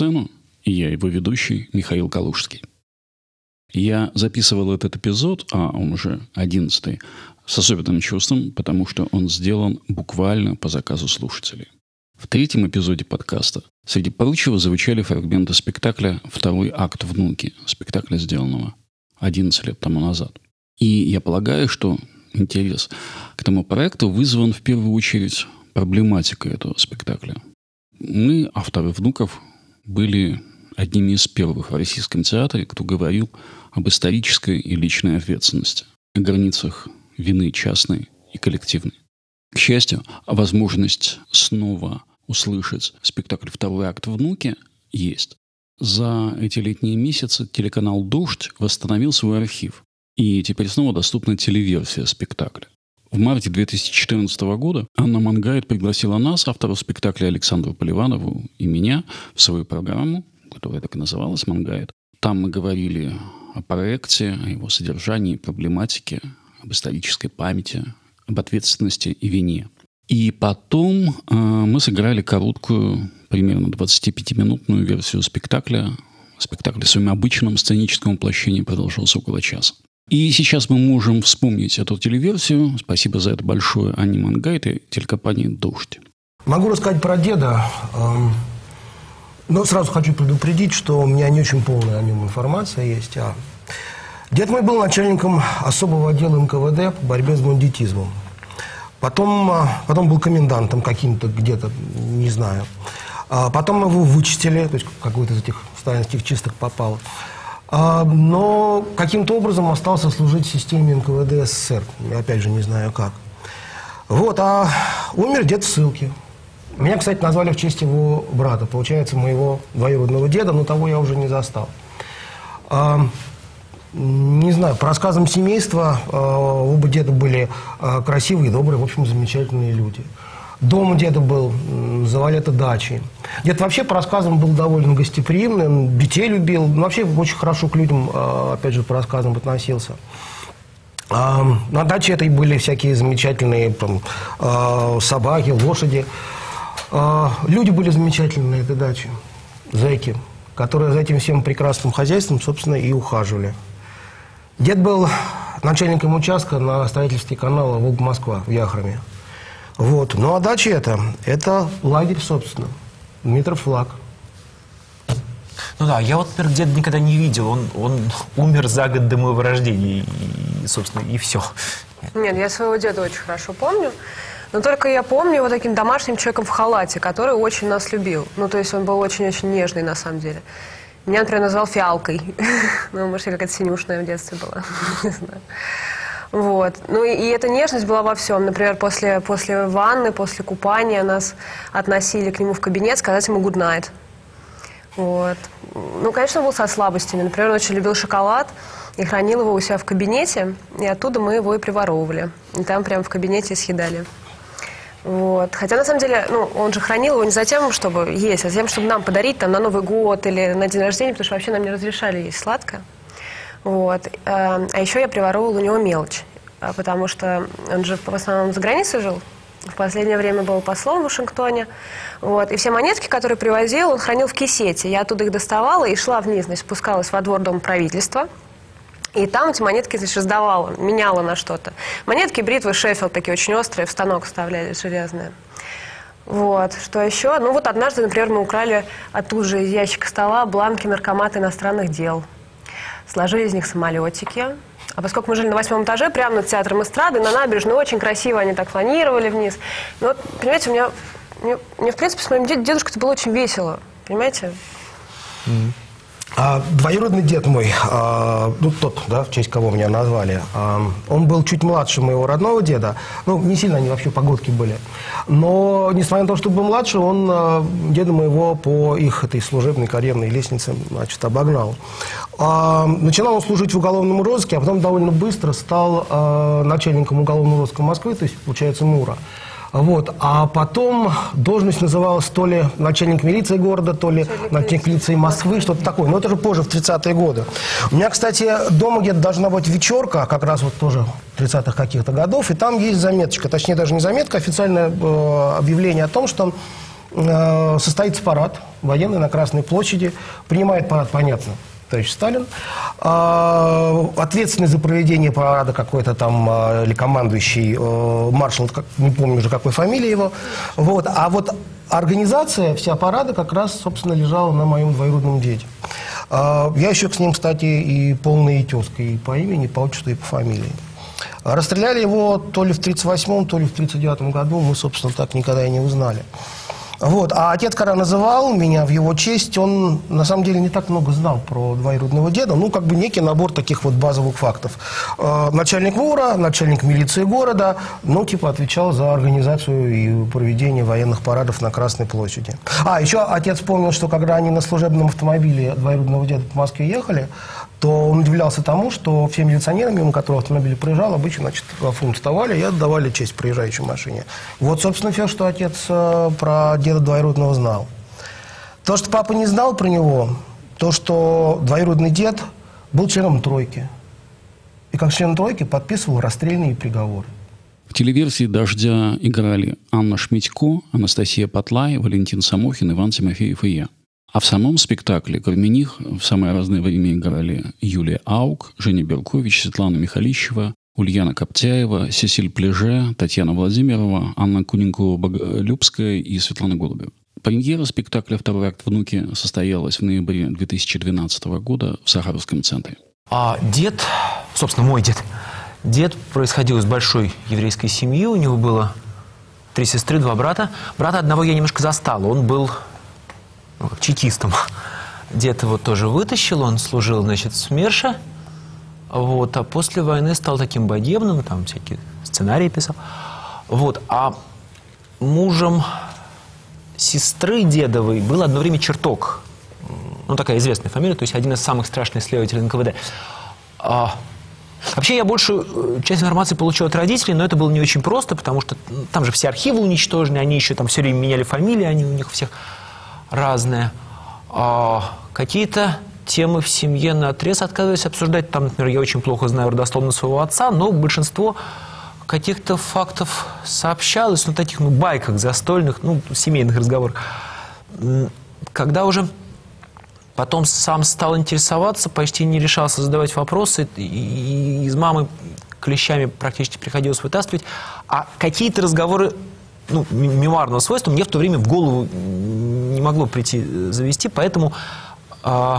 [0.00, 0.30] сцену»
[0.64, 2.62] и я его ведущий Михаил Калужский.
[3.72, 7.00] Я записывал этот эпизод, а он уже одиннадцатый,
[7.46, 11.68] с особенным чувством, потому что он сделан буквально по заказу слушателей.
[12.18, 18.74] В третьем эпизоде подкаста среди прочего звучали фрагменты спектакля «Второй акт внуки», спектакля, сделанного
[19.18, 20.38] 11 лет тому назад.
[20.78, 21.98] И я полагаю, что
[22.32, 22.88] интерес
[23.36, 27.36] к этому проекту вызван в первую очередь проблематикой этого спектакля.
[27.98, 29.40] Мы, авторы «Внуков»,
[29.90, 30.40] были
[30.76, 33.28] одними из первых в российском театре, кто говорил
[33.72, 38.94] об исторической и личной ответственности, о границах вины частной и коллективной.
[39.52, 44.54] К счастью, возможность снова услышать спектакль «Второй акт внуки»
[44.92, 45.36] есть.
[45.80, 49.82] За эти летние месяцы телеканал «Дождь» восстановил свой архив.
[50.16, 52.68] И теперь снова доступна телеверсия спектакля.
[53.10, 59.42] В марте 2014 года Анна Мангайт пригласила нас, авторов спектакля Александру Поливанову и меня, в
[59.42, 61.90] свою программу, которая так и называлась «Мангайт».
[62.20, 63.12] Там мы говорили
[63.54, 66.20] о проекте, о его содержании, проблематике,
[66.62, 67.84] об исторической памяти,
[68.26, 69.68] об ответственности и вине–
[70.10, 75.92] и потом э, мы сыграли короткую, примерно 25-минутную версию спектакля.
[76.36, 79.74] Спектакль в своем обычном сценическом воплощении продолжался около часа.
[80.10, 82.76] И сейчас мы можем вспомнить эту телеверсию.
[82.78, 86.00] Спасибо за это большое Анне Мангайт и телекомпании «Дождь».
[86.46, 87.64] Могу рассказать про деда.
[87.94, 88.34] Эм,
[89.48, 93.16] но сразу хочу предупредить, что у меня не очень полная о нем информация есть.
[93.18, 93.36] А
[94.32, 98.08] дед мой был начальником особого отдела НКВД по борьбе с бандитизмом.
[98.98, 102.64] Потом, а, потом был комендантом каким-то где-то, не знаю.
[103.28, 106.98] А потом его вычистили, то есть какой-то из этих сталинских чисток попал.
[107.70, 111.82] А, но каким-то образом остался служить системе НКВД СССР.
[112.10, 113.12] Я опять же не знаю как.
[114.08, 114.68] Вот, а
[115.14, 116.10] умер дед в ссылке.
[116.76, 121.14] Меня, кстати, назвали в честь его брата, получается, моего двоюродного деда, но того я уже
[121.14, 121.68] не застал
[123.92, 127.48] не знаю, по рассказам семейства, э, оба деда были
[128.06, 130.04] красивые, добрые, в общем, замечательные люди.
[130.60, 133.00] Дом у деда был, называли это дачей.
[133.44, 137.76] Дед вообще, по рассказам, был довольно гостеприимный, он детей любил, ну, вообще очень хорошо к
[137.76, 139.92] людям, э, опять же, по рассказам относился.
[141.10, 144.00] На даче этой были всякие замечательные там,
[145.00, 146.06] собаки, лошади.
[147.48, 149.08] Люди были замечательные на этой даче,
[149.72, 150.14] зэки,
[150.54, 153.54] которые за этим всем прекрасным хозяйством, собственно, и ухаживали.
[154.60, 155.08] Дед был
[155.64, 159.00] начальником участка на строительстве канала Волга-Москва в Яхраме.
[159.80, 160.12] Вот.
[160.12, 162.68] Ну, а дача это, это лагерь, собственно.
[163.24, 163.88] Дмитров флаг.
[165.78, 167.48] Ну да, я вот, например, деда никогда не видел.
[167.48, 167.98] Он, он
[168.36, 170.04] умер за год до моего рождения,
[170.62, 171.42] и, собственно, и все.
[172.12, 173.90] Нет, я своего деда очень хорошо помню.
[174.52, 178.28] Но только я помню его таким домашним человеком в халате, который очень нас любил.
[178.36, 180.42] Ну, то есть он был очень-очень нежный, на самом деле.
[181.06, 182.20] Меня, например, назвал фиалкой.
[182.92, 184.62] ну, может, я какая-то синюшная в детстве была.
[185.02, 185.40] Не знаю.
[186.32, 186.74] Вот.
[186.86, 188.44] Ну и, и эта нежность была во всем.
[188.44, 191.34] Например, после, после ванны, после купания нас
[191.72, 193.90] относили к нему в кабинет сказать ему good night.
[194.96, 195.38] Вот.
[195.74, 197.22] Ну, конечно, он был со слабостями.
[197.22, 198.48] Например, он очень любил шоколад
[198.96, 202.30] и хранил его у себя в кабинете, и оттуда мы его и приворовывали.
[202.54, 204.04] И там прямо в кабинете съедали.
[205.04, 205.54] Вот.
[205.54, 208.50] Хотя, на самом деле, ну, он же хранил его не за тем, чтобы есть, а
[208.50, 211.34] за тем, чтобы нам подарить там, на Новый год или на день рождения, потому что
[211.34, 212.82] вообще нам не разрешали есть сладкое.
[213.64, 214.08] Вот.
[214.24, 216.24] А, а еще я приворовывала у него мелочь,
[216.60, 219.20] а, потому что он же в основном за границей жил.
[219.60, 221.66] В последнее время был послом в Вашингтоне.
[222.22, 222.50] Вот.
[222.50, 224.90] И все монетки, которые привозил, он хранил в кисете.
[224.90, 228.28] Я оттуда их доставала и шла вниз, значит, спускалась во двор Дома правительства–
[229.14, 231.72] и там эти монетки, значит, сдавала, меняла на что-то.
[232.06, 235.32] Монетки, бритвы, Шеффилд такие очень острые, в станок вставляли, железные.
[236.26, 236.74] Вот.
[236.74, 237.36] Что еще?
[237.40, 242.22] Ну вот однажды, например, мы украли оттуда же из ящика стола бланки наркомата иностранных дел.
[243.12, 244.44] Сложили из них самолетики.
[244.94, 248.38] А поскольку мы жили на восьмом этаже, прямо над театром эстрады, на набережной, очень красиво
[248.38, 249.58] они так планировали вниз.
[250.00, 250.90] Ну вот, понимаете, у меня,
[251.42, 253.80] мне, мне в принципе, с моим дедушкой это было очень весело.
[254.06, 254.52] Понимаете?
[255.46, 255.72] Mm-hmm.
[256.36, 261.26] А, двоюродный дед мой, а, ну тот, да, в честь кого меня назвали, а, он
[261.26, 262.96] был чуть младше моего родного деда.
[263.26, 264.76] Ну, не сильно они вообще погодки были.
[265.26, 269.86] Но, несмотря на то, что был младше, он а, деда моего по их этой служебной
[269.86, 271.74] карьерной лестнице, значит, обогнал.
[272.38, 277.60] А, начинал он служить в уголовном розыске, а потом довольно быстро стал а, начальником уголовного
[277.60, 279.16] розыска Москвы, то есть, получается, МУРа.
[279.72, 280.14] Вот.
[280.18, 285.84] А потом должность называлась то ли начальник милиции города, то ли начальник милиции Москвы, что-то
[285.84, 286.08] такое.
[286.08, 287.44] Но это же позже, в 30-е годы.
[287.90, 291.04] У меня, кстати, дома где-то должна быть вечерка, как раз вот тоже
[291.38, 296.04] 30-х каких-то годов, и там есть заметочка, точнее даже не заметка, а официальное э, объявление
[296.04, 296.52] о том, что
[297.12, 300.12] э, состоится парад военный на Красной площади.
[300.48, 301.52] Принимает парад, понятно,
[301.90, 302.46] товарищ Сталин.
[302.98, 309.50] А, ответственный за проведение парада какой-то там а, или командующий а, маршал, не помню уже
[309.50, 310.32] какой фамилии его.
[310.76, 311.06] Вот.
[311.06, 311.54] А вот
[311.88, 315.66] организация вся парада как раз, собственно, лежала на моем двоюродном деде.
[316.30, 320.10] А, я еще с ним, кстати, и полный тезка, и по имени, и по отчеству,
[320.10, 320.72] и по фамилии.
[321.42, 325.66] Расстреляли его то ли в 1938, то ли в 1939 году, мы, собственно, так никогда
[325.66, 326.22] и не узнали.
[327.00, 327.32] Вот.
[327.32, 331.12] А отец, когда называл меня в его честь, он на самом деле не так много
[331.12, 332.54] знал про двоюродного деда.
[332.54, 334.72] Ну, как бы некий набор таких вот базовых фактов.
[335.18, 341.62] Э, начальник ВУРа, начальник милиции города, ну, типа, отвечал за организацию и проведение военных парадов
[341.62, 342.54] на Красной площади.
[342.84, 347.28] А, еще отец помнил, что когда они на служебном автомобиле двоюродного деда по Москве ехали,
[347.80, 352.58] то он удивлялся тому, что все милиционеры, мимо которого автомобиль проезжал, обычно, значит, фунт вставали
[352.58, 354.24] и отдавали честь проезжающей машине.
[354.60, 357.88] Вот, собственно, все, что отец э, про деда двоюродного знал.
[358.84, 360.36] То, что папа не знал про него,
[360.76, 362.42] то, что двоюродный дед
[362.92, 363.88] был членом тройки.
[364.92, 367.26] И как член тройки подписывал расстрельные приговоры.
[367.86, 373.88] В телеверсии «Дождя» играли Анна Шмитько, Анастасия Патлай, Валентин Самохин, Иван Тимофеев и я.
[374.32, 379.62] А в самом спектакле, кроме них, в самое разное время играли Юлия Аук, Женя Беркович,
[379.62, 387.12] Светлана Михалищева, Ульяна Коптяева, Сесиль Плеже, Татьяна Владимирова, Анна Куненкова-Любская и Светлана Голубева.
[387.42, 392.98] Премьера спектакля «Второй акт внуки» состоялась в ноябре 2012 года в Сахаровском центре.
[393.30, 394.00] А дед,
[394.54, 395.16] собственно, мой дед,
[395.82, 398.94] дед происходил из большой еврейской семьи, у него было
[399.72, 400.70] три сестры, два брата.
[400.98, 402.70] Брата одного я немножко застал, он был
[404.00, 404.52] чекистом.
[405.30, 408.16] Дед его тоже вытащил, он служил, значит, в СМЕРШе.
[409.08, 412.94] Вот, а после войны стал таким богемным, там всякие сценарии писал.
[413.68, 414.34] Вот, а
[415.18, 415.82] мужем
[416.96, 419.40] сестры дедовой был одно время Черток.
[420.28, 422.94] Ну, такая известная фамилия, то есть один из самых страшных следователей НКВД.
[423.78, 424.14] А,
[424.94, 428.36] вообще, я большую э, часть информации получил от родителей, но это было не очень просто,
[428.36, 428.76] потому что
[429.10, 432.30] там же все архивы уничтожены, они еще там все время меняли фамилии, они у них
[432.30, 432.50] всех
[433.30, 433.90] разные.
[434.48, 438.50] А какие-то темы в семье на отрез отказываюсь обсуждать.
[438.50, 441.56] Там, например, я очень плохо знаю родословно своего отца, но большинство
[442.26, 447.16] каких-то фактов сообщалось, ну, таких, ну, байках застольных, ну, семейных разговорах.
[448.72, 449.28] Когда уже
[450.36, 455.26] потом сам стал интересоваться, почти не решался задавать вопросы, и из мамы
[455.80, 457.64] клещами практически приходилось вытаскивать,
[458.06, 459.32] а какие-то разговоры
[459.90, 464.72] ну, мемуарного свойства мне в то время в голову не могло прийти э, завести, поэтому
[465.42, 465.76] э,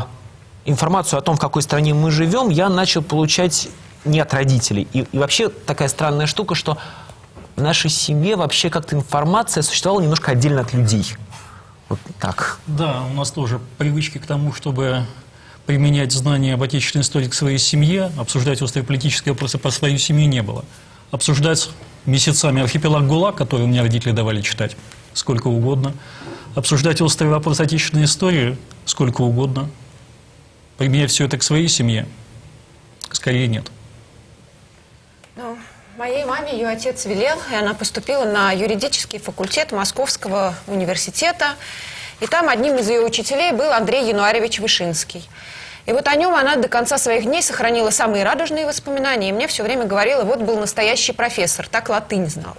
[0.66, 3.70] информацию о том, в какой стране мы живем, я начал получать
[4.06, 4.88] не от родителей.
[4.94, 6.78] И, и вообще такая странная штука, что
[7.56, 11.06] в нашей семье вообще как-то информация существовала немножко отдельно от людей.
[11.90, 12.58] Вот так.
[12.68, 15.06] Да, у нас тоже привычки к тому, чтобы
[15.66, 20.26] применять знания об отечественной истории к своей семье, обсуждать острые политические вопросы по своей семье
[20.26, 20.66] не было.
[21.12, 21.70] Обсуждать
[22.06, 24.76] месяцами архипелаг ГУЛАГ, который меня родители давали читать,
[25.14, 25.94] сколько угодно.
[26.56, 29.70] Обсуждать острый вопрос отечественной истории сколько угодно.
[30.78, 32.08] Применять все это к своей семье
[33.12, 33.70] скорее нет.
[35.36, 35.58] Ну,
[35.98, 41.56] моей маме ее отец велел, и она поступила на юридический факультет Московского университета.
[42.20, 45.28] И там одним из ее учителей был Андрей Януаревич Вышинский–
[45.86, 49.30] и вот о нем она до конца своих дней сохранила самые радужные воспоминания.
[49.30, 52.56] И мне все время говорила, вот был настоящий профессор, так латынь знал.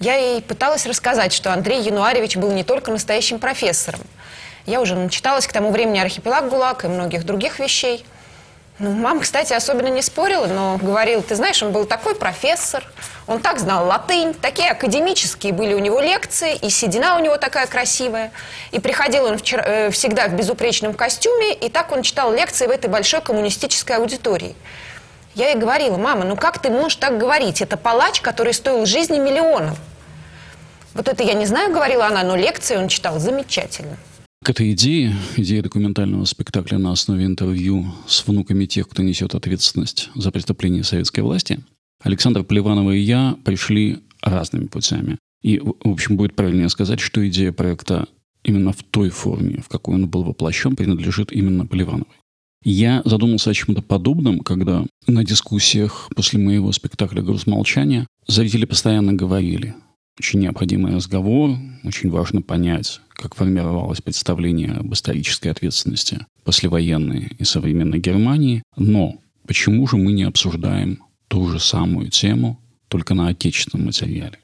[0.00, 4.00] Я ей пыталась рассказать, что Андрей Януаревич был не только настоящим профессором.
[4.66, 8.04] Я уже начиталась к тому времени «Архипелаг ГУЛАГ» и многих других вещей–
[8.80, 12.84] ну, мама, кстати, особенно не спорила, но говорила, ты знаешь, он был такой профессор,
[13.28, 17.68] он так знал латынь, такие академические были у него лекции, и седина у него такая
[17.68, 18.32] красивая.
[18.72, 22.70] И приходил он вчера, э, всегда в безупречном костюме, и так он читал лекции в
[22.70, 24.56] этой большой коммунистической аудитории.
[25.36, 27.62] Я ей говорила, мама, ну как ты можешь так говорить?
[27.62, 29.78] Это палач, который стоил жизни миллионов.
[30.94, 33.96] Вот это я не знаю, говорила она, но лекции он читал замечательно.
[34.44, 40.10] К этой идее, идее документального спектакля на основе интервью с внуками тех, кто несет ответственность
[40.14, 41.60] за преступления советской власти,
[42.02, 45.16] Александр Поливанова и я пришли разными путями.
[45.42, 48.06] И, в общем, будет правильнее сказать, что идея проекта
[48.42, 52.12] именно в той форме, в какой он был воплощен, принадлежит именно Поливановой.
[52.62, 59.14] Я задумался о чем-то подобном, когда на дискуссиях после моего спектакля «Груз молчания» зрители постоянно
[59.14, 59.74] говорили,
[60.18, 67.98] очень необходимый разговор, очень важно понять, как формировалось представление об исторической ответственности послевоенной и современной
[67.98, 68.62] Германии.
[68.76, 69.16] Но
[69.46, 74.38] почему же мы не обсуждаем ту же самую тему, только на отечественном материале?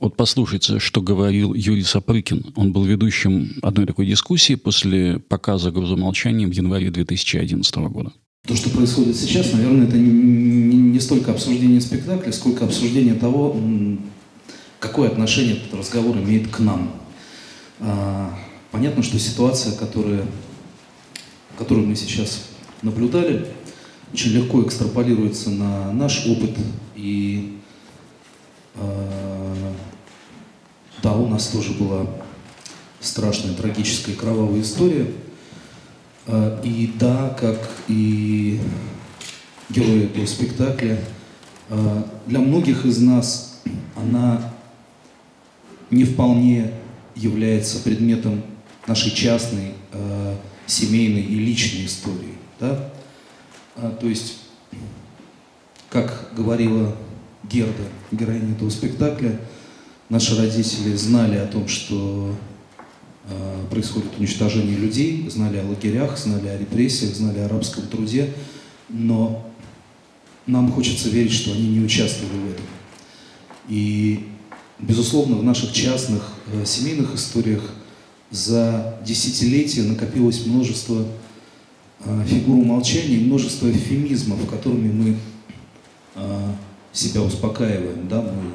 [0.00, 2.52] Вот послушайте, что говорил Юрий Сапрыкин.
[2.56, 8.12] Он был ведущим одной такой дискуссии после показа «Грузомолчания» в январе 2011 года.
[8.46, 13.56] То, что происходит сейчас, наверное, это не, столько обсуждение спектакля, сколько обсуждение того,
[14.84, 16.92] какое отношение этот разговор имеет к нам.
[17.80, 18.38] А,
[18.70, 20.26] понятно, что ситуация, которая,
[21.56, 22.48] которую мы сейчас
[22.82, 23.46] наблюдали,
[24.12, 26.50] очень легко экстраполируется на наш опыт.
[26.96, 27.58] И
[28.74, 29.72] э,
[31.02, 32.06] да, у нас тоже была
[33.00, 35.10] страшная, трагическая, кровавая история.
[36.26, 38.60] Э, и да, как и
[39.70, 41.00] герои этого спектакля,
[41.70, 43.62] э, для многих из нас
[43.96, 44.53] она
[45.94, 46.70] не вполне
[47.14, 48.42] является предметом
[48.86, 50.36] нашей частной, э,
[50.66, 52.34] семейной и личной истории.
[52.60, 52.90] Да?
[53.76, 54.38] А, то есть,
[55.90, 56.96] как говорила
[57.44, 59.40] Герда, героиня этого спектакля,
[60.08, 62.34] наши родители знали о том, что
[63.28, 68.32] э, происходит уничтожение людей, знали о лагерях, знали о репрессиях, знали о арабском труде,
[68.88, 69.46] но
[70.46, 72.64] нам хочется верить, что они не участвовали в этом.
[73.68, 74.28] И,
[74.78, 77.62] безусловно, в наших частных э, семейных историях
[78.30, 81.06] за десятилетия накопилось множество
[82.06, 85.16] Э, фигуру молчания и множество эвфемизмов, которыми мы
[86.16, 86.52] э,
[86.92, 88.08] себя успокаиваем.
[88.08, 88.20] Да?
[88.20, 88.52] Мы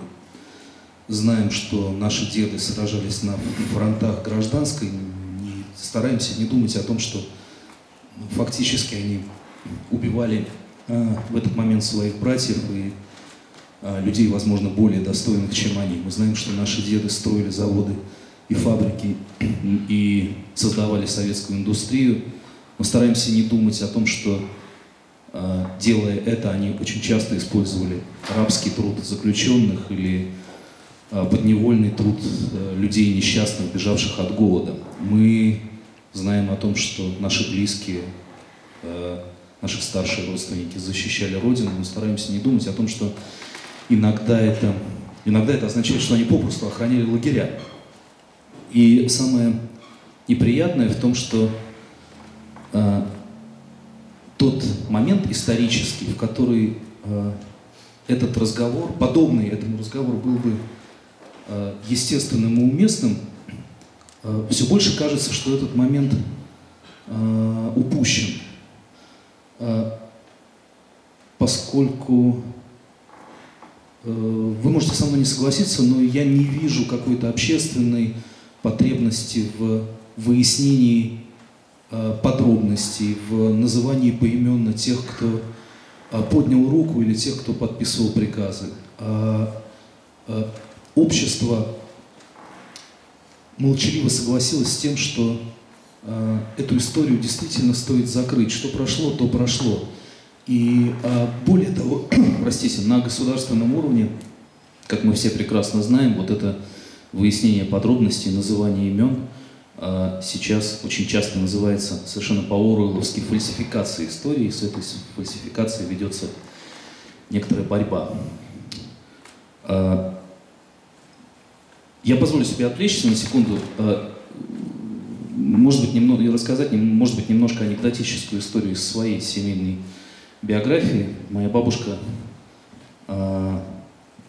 [1.07, 3.35] знаем, что наши деды сражались на
[3.73, 7.19] фронтах гражданской, и стараемся не думать о том, что
[8.31, 9.23] фактически они
[9.89, 10.47] убивали
[10.87, 12.93] э, в этот момент своих братьев и
[13.81, 16.01] людей, возможно, более достойных, чем они.
[16.03, 17.93] Мы знаем, что наши деды строили заводы
[18.49, 19.15] и фабрики
[19.87, 22.23] и создавали советскую индустрию,
[22.79, 24.41] мы стараемся не думать о том, что
[25.33, 28.01] э, делая это, они очень часто использовали
[28.33, 30.29] рабский труд заключенных или
[31.11, 32.17] э, подневольный труд
[32.53, 34.75] э, людей несчастных, бежавших от голода.
[35.01, 35.59] Мы
[36.13, 38.01] знаем о том, что наши близкие,
[39.61, 41.69] наши старшие родственники защищали Родину.
[41.77, 43.13] Мы стараемся не думать о том, что
[43.89, 44.73] иногда это,
[45.25, 47.59] иногда это означает, что они попросту охраняли лагеря.
[48.71, 49.59] И самое
[50.27, 51.49] неприятное в том, что
[52.71, 53.03] э,
[54.37, 57.31] тот момент исторический, в который э,
[58.07, 60.55] этот разговор, подобный этому разговору, был бы
[61.47, 63.17] э, естественным и уместным,
[64.23, 66.13] э, все больше кажется, что этот момент
[67.07, 68.39] э, упущен.
[69.57, 69.91] Э,
[71.39, 72.43] поскольку
[74.03, 78.15] вы можете со мной не согласиться, но я не вижу какой-то общественной
[78.61, 79.85] потребности в
[80.17, 81.19] выяснении
[81.91, 85.41] Э, подробностей, в назывании поименно тех, кто
[86.11, 88.65] э, поднял руку или тех, кто подписывал приказы.
[88.99, 89.63] А,
[90.27, 90.43] э,
[90.93, 91.75] общество
[93.57, 95.41] молчаливо согласилось с тем, что
[96.57, 98.51] эту историю действительно стоит закрыть.
[98.51, 99.83] Что прошло, то прошло.
[100.49, 100.93] И
[101.45, 102.07] более того,
[102.43, 104.09] простите, на государственном уровне,
[104.87, 106.57] как мы все прекрасно знаем, вот это
[107.13, 109.15] выяснение подробностей, называние имен–
[109.81, 114.49] а, сейчас очень часто называется совершенно по-оруэлловски фальсификацией истории.
[114.49, 114.83] С этой
[115.15, 116.25] фальсификацией ведется
[117.29, 118.13] некоторая борьба.
[119.63, 120.19] А,
[122.03, 124.13] я позволю себе отвлечься на секунду, а,
[125.33, 129.77] может быть, немного, рассказать, может быть, немножко анекдотическую историю из своей семейной
[130.41, 131.09] биографии.
[131.29, 131.97] Моя бабушка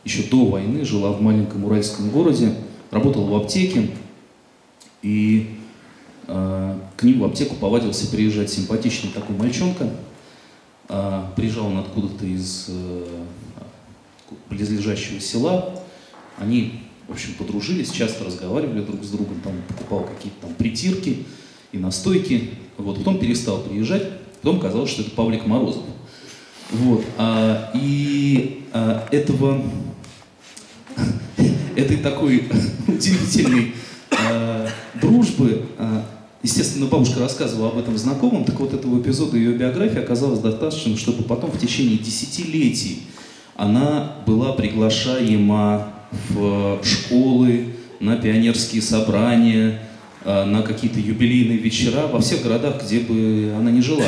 [0.04, 2.54] еще до войны жила в маленьком уральском городе,
[2.90, 3.90] работала в аптеке,
[5.02, 5.56] и
[6.26, 9.90] э, к ним в аптеку повадился приезжать симпатичный такой мальчонка.
[10.88, 13.24] Э, приезжал он откуда-то из э,
[14.48, 15.80] близлежащего села.
[16.38, 21.24] Они, в общем, подружились, часто разговаривали друг с другом, там покупал какие-то там притирки
[21.72, 22.50] и настойки.
[22.78, 24.08] Вот, потом перестал приезжать,
[24.40, 25.84] потом казалось, что это Павлик Морозов.
[26.72, 29.62] Вот, а, и а, этого,
[31.76, 32.44] этой такой
[32.86, 33.74] удивительной
[34.10, 34.68] а,
[35.00, 36.04] дружбы, а,
[36.42, 41.24] естественно, бабушка рассказывала об этом знакомым, так вот этого эпизода ее биографии оказалось достаточно, чтобы
[41.24, 43.02] потом в течение десятилетий
[43.56, 45.92] она была приглашаема
[46.28, 49.78] в школы, на пионерские собрания,
[50.24, 54.06] а, на какие-то юбилейные вечера во всех городах, где бы она ни жила.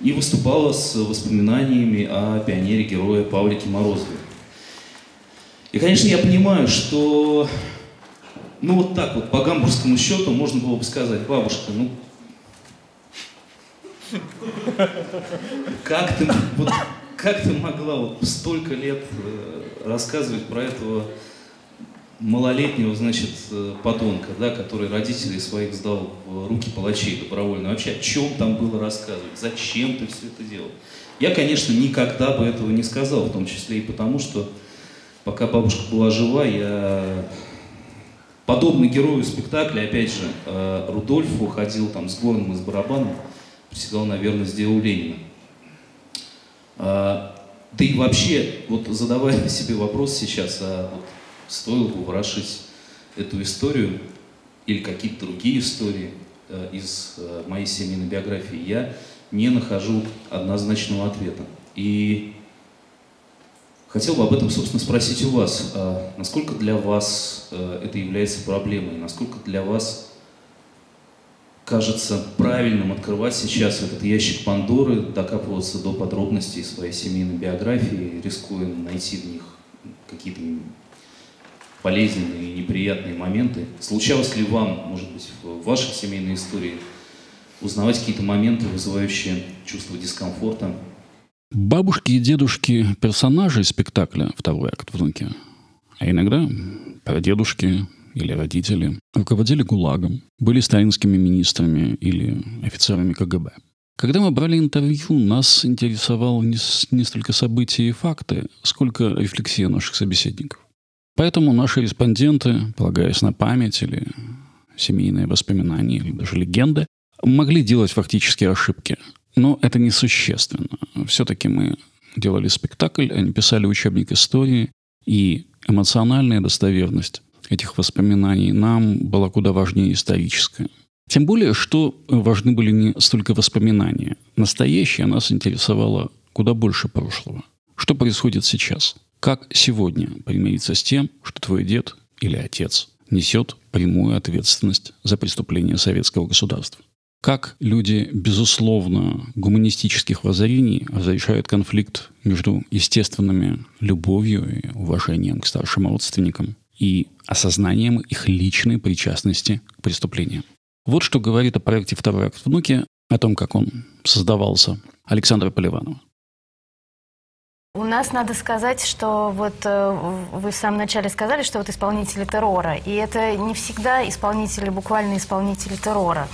[0.00, 4.16] И выступала с воспоминаниями о пионере-герое Павлике Морозове.
[5.72, 7.48] И, конечно, я понимаю, что
[8.60, 11.90] ну вот так вот, по гамбургскому счету, можно было бы сказать, бабушка, ну,
[15.84, 16.26] как ты,
[16.56, 16.70] вот,
[17.16, 21.04] как ты могла вот столько лет э, рассказывать про этого
[22.20, 27.70] малолетнего, значит, э, подонка, да, который родителей своих сдал в руки палачей добровольно.
[27.70, 29.38] Вообще, о чем там было рассказывать?
[29.38, 30.70] Зачем ты все это делал?
[31.20, 34.50] Я, конечно, никогда бы этого не сказал, в том числе и потому, что
[35.24, 37.24] пока бабушка была жива, я
[38.46, 43.14] подобный герою спектакля, опять же, э, Рудольф уходил там с горным и с барабаном,
[43.70, 45.16] приседал, наверное, сделал Ленина.
[46.78, 47.34] А,
[47.72, 51.04] да и вообще, вот задавая себе вопрос сейчас, а вот
[51.48, 52.60] стоило бы ворошить
[53.16, 53.98] эту историю
[54.66, 56.10] или какие-то другие истории
[56.48, 58.94] э, из э, моей семейной биографии, я
[59.30, 61.42] не нахожу однозначного ответа.
[61.74, 62.34] И
[63.88, 65.72] хотел бы об этом, собственно, спросить у вас.
[65.74, 68.96] А насколько для вас э, это является проблемой?
[68.96, 70.12] Насколько для вас
[71.64, 79.18] кажется правильным открывать сейчас этот ящик Пандоры, докапываться до подробностей своей семейной биографии, рискуя найти
[79.18, 79.42] в них
[80.08, 80.40] какие-то
[81.82, 83.66] болезненные и неприятные моменты.
[83.80, 86.74] Случалось ли вам, может быть, в вашей семейной истории
[87.60, 90.74] узнавать какие-то моменты, вызывающие чувство дискомфорта?
[91.50, 95.28] Бабушки и дедушки персонажей спектакля «Второй акт внуки»,
[95.98, 96.48] а иногда
[97.04, 103.50] прадедушки или родители руководили ГУЛАГом, были сталинскими министрами или офицерами КГБ.
[103.96, 106.56] Когда мы брали интервью, нас интересовало не,
[106.90, 110.60] не столько события и факты, сколько рефлексия наших собеседников.
[111.18, 114.06] Поэтому наши респонденты, полагаясь на память или
[114.76, 116.86] семейные воспоминания, или даже легенды,
[117.24, 118.96] могли делать фактически ошибки.
[119.34, 120.68] Но это несущественно.
[121.08, 121.74] Все-таки мы
[122.14, 124.70] делали спектакль, они писали учебник истории,
[125.06, 130.68] и эмоциональная достоверность этих воспоминаний нам была куда важнее историческая.
[131.08, 134.16] Тем более, что важны были не столько воспоминания.
[134.36, 137.42] Настоящее нас интересовало куда больше прошлого.
[137.74, 144.16] Что происходит сейчас– как сегодня примириться с тем, что твой дед или отец несет прямую
[144.16, 146.84] ответственность за преступление советского государства?
[147.20, 156.54] Как люди, безусловно, гуманистических воззрений разрешают конфликт между естественными любовью и уважением к старшим родственникам
[156.78, 160.44] и осознанием их личной причастности к преступлениям?
[160.86, 166.00] Вот что говорит о проекте «Второй акт внуки», о том, как он создавался Александра Поливанова.
[167.78, 172.24] У нас надо сказать, что вот э, вы в самом начале сказали, что вот исполнители
[172.24, 176.26] террора, и это не всегда исполнители, буквально исполнители террора.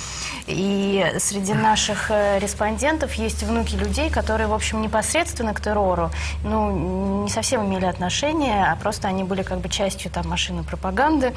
[0.46, 6.10] И среди наших э, респондентов есть внуки людей, которые, в общем, непосредственно к террору,
[6.44, 11.34] ну, не совсем имели отношение, а просто они были как бы частью там машины пропаганды,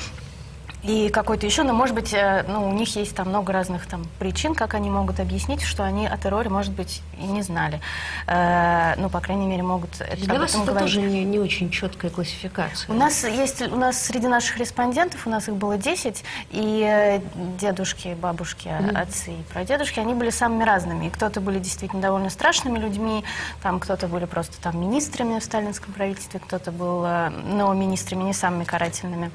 [0.83, 4.05] и какой-то еще, но, может быть, э, ну, у них есть там много разных там
[4.19, 7.81] причин, как они могут объяснить, что они о терроре, может быть, и не знали.
[8.27, 10.79] Э, ну, по крайней мере, могут Для вас это говорить.
[10.79, 12.93] тоже не, не очень четкая классификация.
[12.93, 17.21] У нас есть, у нас среди наших респондентов, у нас их было 10, и э,
[17.59, 18.97] дедушки, бабушки, mm-hmm.
[18.97, 21.07] отцы и прадедушки, они были самыми разными.
[21.07, 23.23] И кто-то были действительно довольно страшными людьми,
[23.63, 28.33] там кто-то были просто там министрами в сталинском правительстве, кто-то был, э, но министрами не
[28.33, 29.31] самыми карательными.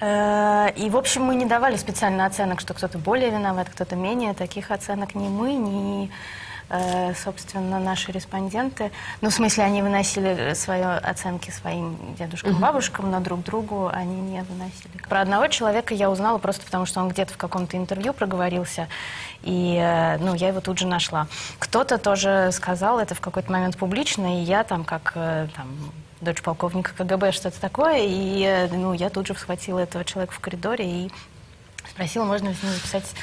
[0.00, 4.34] Э, и, в общем, мы не давали специально оценок, что кто-то более виноват, кто-то менее.
[4.34, 6.10] Таких оценок ни мы, ни,
[6.68, 8.90] э, собственно, наши респонденты.
[9.22, 14.42] Ну, в смысле, они выносили свои оценки своим дедушкам, бабушкам, но друг другу они не
[14.42, 14.98] выносили.
[15.08, 18.88] Про одного человека я узнала просто потому, что он где-то в каком-то интервью проговорился,
[19.42, 21.26] и, э, ну, я его тут же нашла.
[21.58, 25.68] Кто-то тоже сказал это в какой-то момент публично, и я там, как там,
[26.20, 28.06] дочь полковника КГБ, что-то такое.
[28.06, 31.10] И э, ну, я тут же схватила этого человека в коридоре и
[31.90, 33.14] спросила, можно ли с ним записать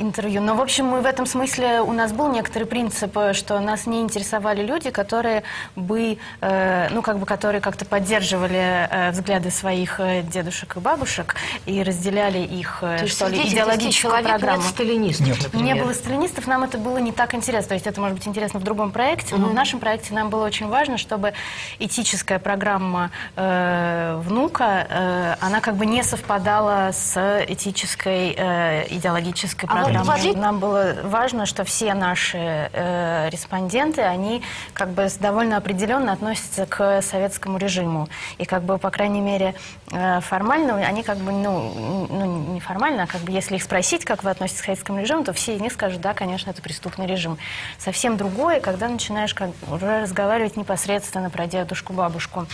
[0.00, 0.40] интервью.
[0.40, 3.86] Но, в общем, мы в этом смысле, у нас был некоторый принцип, э, что нас
[3.86, 5.42] не интересовали люди, которые
[5.76, 11.36] бы, э, ну, как бы, которые как-то поддерживали э, взгляды своих э, дедушек и бабушек
[11.66, 14.62] и разделяли их, э, То что ли, идеологическую программу.
[14.62, 15.42] Нет сталинистов, нет.
[15.42, 15.74] например.
[15.74, 17.68] Не было сталинистов, нам это было не так интересно.
[17.68, 20.46] То есть это может быть интересно в другом проекте, но в нашем проекте нам было
[20.46, 21.34] очень важно, чтобы
[21.78, 29.89] этическая программа э, внука, э, она как бы не совпадала с этической э, идеологической программой.
[29.90, 36.12] А нам, нам было важно, что все наши э, респонденты, они как бы довольно определенно
[36.12, 38.08] относятся к советскому режиму.
[38.38, 39.54] И как бы, по крайней мере,
[39.90, 44.04] э, формально, они как бы, ну, ну, не формально, а как бы, если их спросить,
[44.04, 47.06] как вы относитесь к советскому режиму, то все из них скажут, да, конечно, это преступный
[47.06, 47.38] режим.
[47.78, 52.46] Совсем другое, когда начинаешь как, уже разговаривать непосредственно про дедушку, бабушку.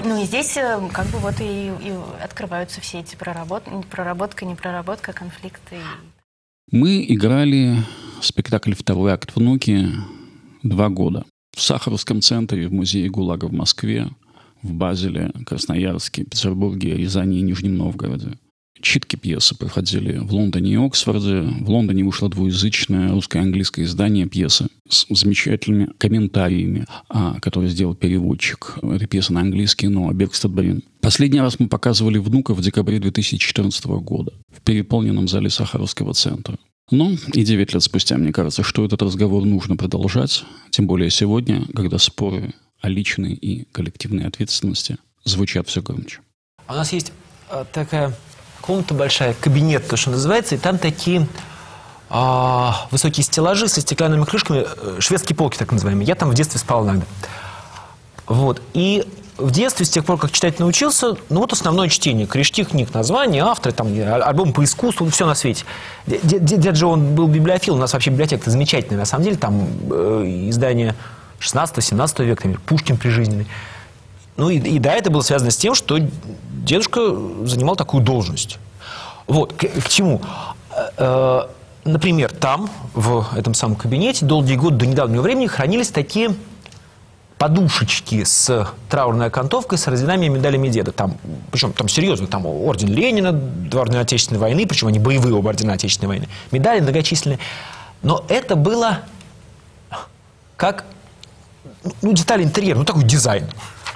[0.00, 5.12] Ну и здесь э, как бы вот и, и открываются все эти проработки, проработка, непроработка,
[5.12, 5.76] конфликты.
[6.70, 7.76] Мы играли
[8.20, 9.86] спектакль «Второй акт внуки»
[10.62, 11.24] два года.
[11.56, 14.10] В Сахаровском центре, в музее ГУЛАГа в Москве,
[14.62, 18.38] в Базеле, Красноярске, Петербурге, Рязани и Нижнем Новгороде.
[18.80, 21.42] Читки пьесы проходили в Лондоне и Оксфорде.
[21.42, 29.06] В Лондоне вышло двуязычное русско-английское издание пьесы с замечательными комментариями, а, который сделал переводчик этой
[29.06, 30.82] пьесы на английский, но Бергстад Брин.
[31.00, 36.58] Последний раз мы показывали «Внука» в декабре 2014 года в переполненном зале Сахаровского центра.
[36.90, 41.64] Но и 9 лет спустя, мне кажется, что этот разговор нужно продолжать, тем более сегодня,
[41.74, 46.20] когда споры о личной и коллективной ответственности звучат все громче.
[46.68, 47.12] У нас есть
[47.50, 48.14] э, такая
[48.68, 51.26] комната большая, кабинет, то, что называется, и там такие
[52.10, 56.06] а, высокие стеллажи со стеклянными крышками, э, шведские полки так называемые.
[56.06, 57.06] Я там в детстве спал иногда.
[58.26, 58.60] Вот.
[58.74, 59.06] И
[59.38, 62.26] в детстве, с тех пор, как читать научился, ну вот основное чтение.
[62.26, 63.88] Корешки книг, названия, авторы, там,
[64.22, 65.64] альбом по искусству, все на свете.
[66.06, 68.98] Дед, же он был библиофил, у нас вообще библиотека замечательная.
[68.98, 70.94] На самом деле там э, издания
[71.40, 73.46] 16-17 века, например, Пушкин прижизненный.
[74.38, 75.98] Ну и, и да, это было связано с тем, что
[76.64, 77.00] дедушка
[77.44, 78.58] занимал такую должность.
[79.26, 80.22] Вот, к, к чему?
[80.70, 81.40] Э, э,
[81.84, 86.36] например, там, в этом самом кабинете, долгие годы до недавнего времени хранились такие
[87.36, 90.92] подушечки с траурной окантовкой с орденами и медалями деда.
[90.92, 91.16] Там,
[91.50, 95.72] причем там серьезно, там орден Ленина, два ордена Отечественной войны, причем они боевые оба ордена
[95.72, 97.40] Отечественной войны, медали многочисленные.
[98.02, 99.00] Но это было
[100.56, 100.84] как
[102.02, 103.48] ну, деталь интерьера, ну такой дизайн.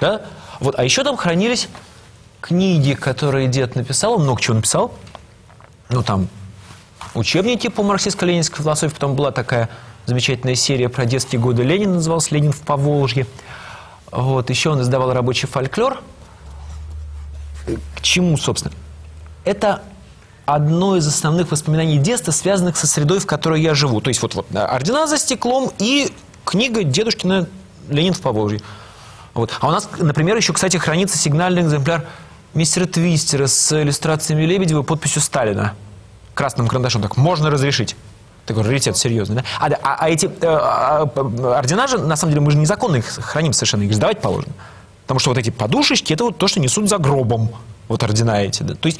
[0.03, 0.21] Да?
[0.59, 0.77] Вот.
[0.77, 1.69] А еще там хранились
[2.41, 4.93] книги, которые дед написал, много чего написал.
[5.87, 6.27] Ну, там
[7.13, 9.69] учебники по марксистско-ленинской философии, потом была такая
[10.05, 13.27] замечательная серия про детские годы Ленина, называлась «Ленин в Поволжье».
[14.11, 14.49] Вот.
[14.49, 16.03] Еще он издавал рабочий фольклор.
[17.95, 18.73] К чему, собственно?
[19.45, 19.83] Это
[20.45, 24.01] одно из основных воспоминаний детства, связанных со средой, в которой я живу.
[24.01, 26.11] То есть вот, вот ордена за стеклом и
[26.43, 27.47] книга дедушкина
[27.87, 28.59] «Ленин в Поволжье».
[29.33, 29.51] Вот.
[29.59, 32.05] А у нас, например, еще, кстати, хранится сигнальный экземпляр
[32.53, 35.73] мистера Твистера с иллюстрациями Лебедева и подписью Сталина.
[36.33, 37.01] Красным карандашом.
[37.01, 37.95] Так, можно разрешить.
[38.45, 39.43] Такой раритет серьезный, да?
[39.59, 43.05] А, а, а эти э, э, ордена же, на самом деле, мы же незаконно их
[43.05, 44.53] храним совершенно, их сдавать положено.
[45.03, 47.51] Потому что вот эти подушечки, это вот то, что несут за гробом,
[47.87, 48.63] вот ордена эти.
[48.63, 48.75] Да?
[48.75, 48.99] То есть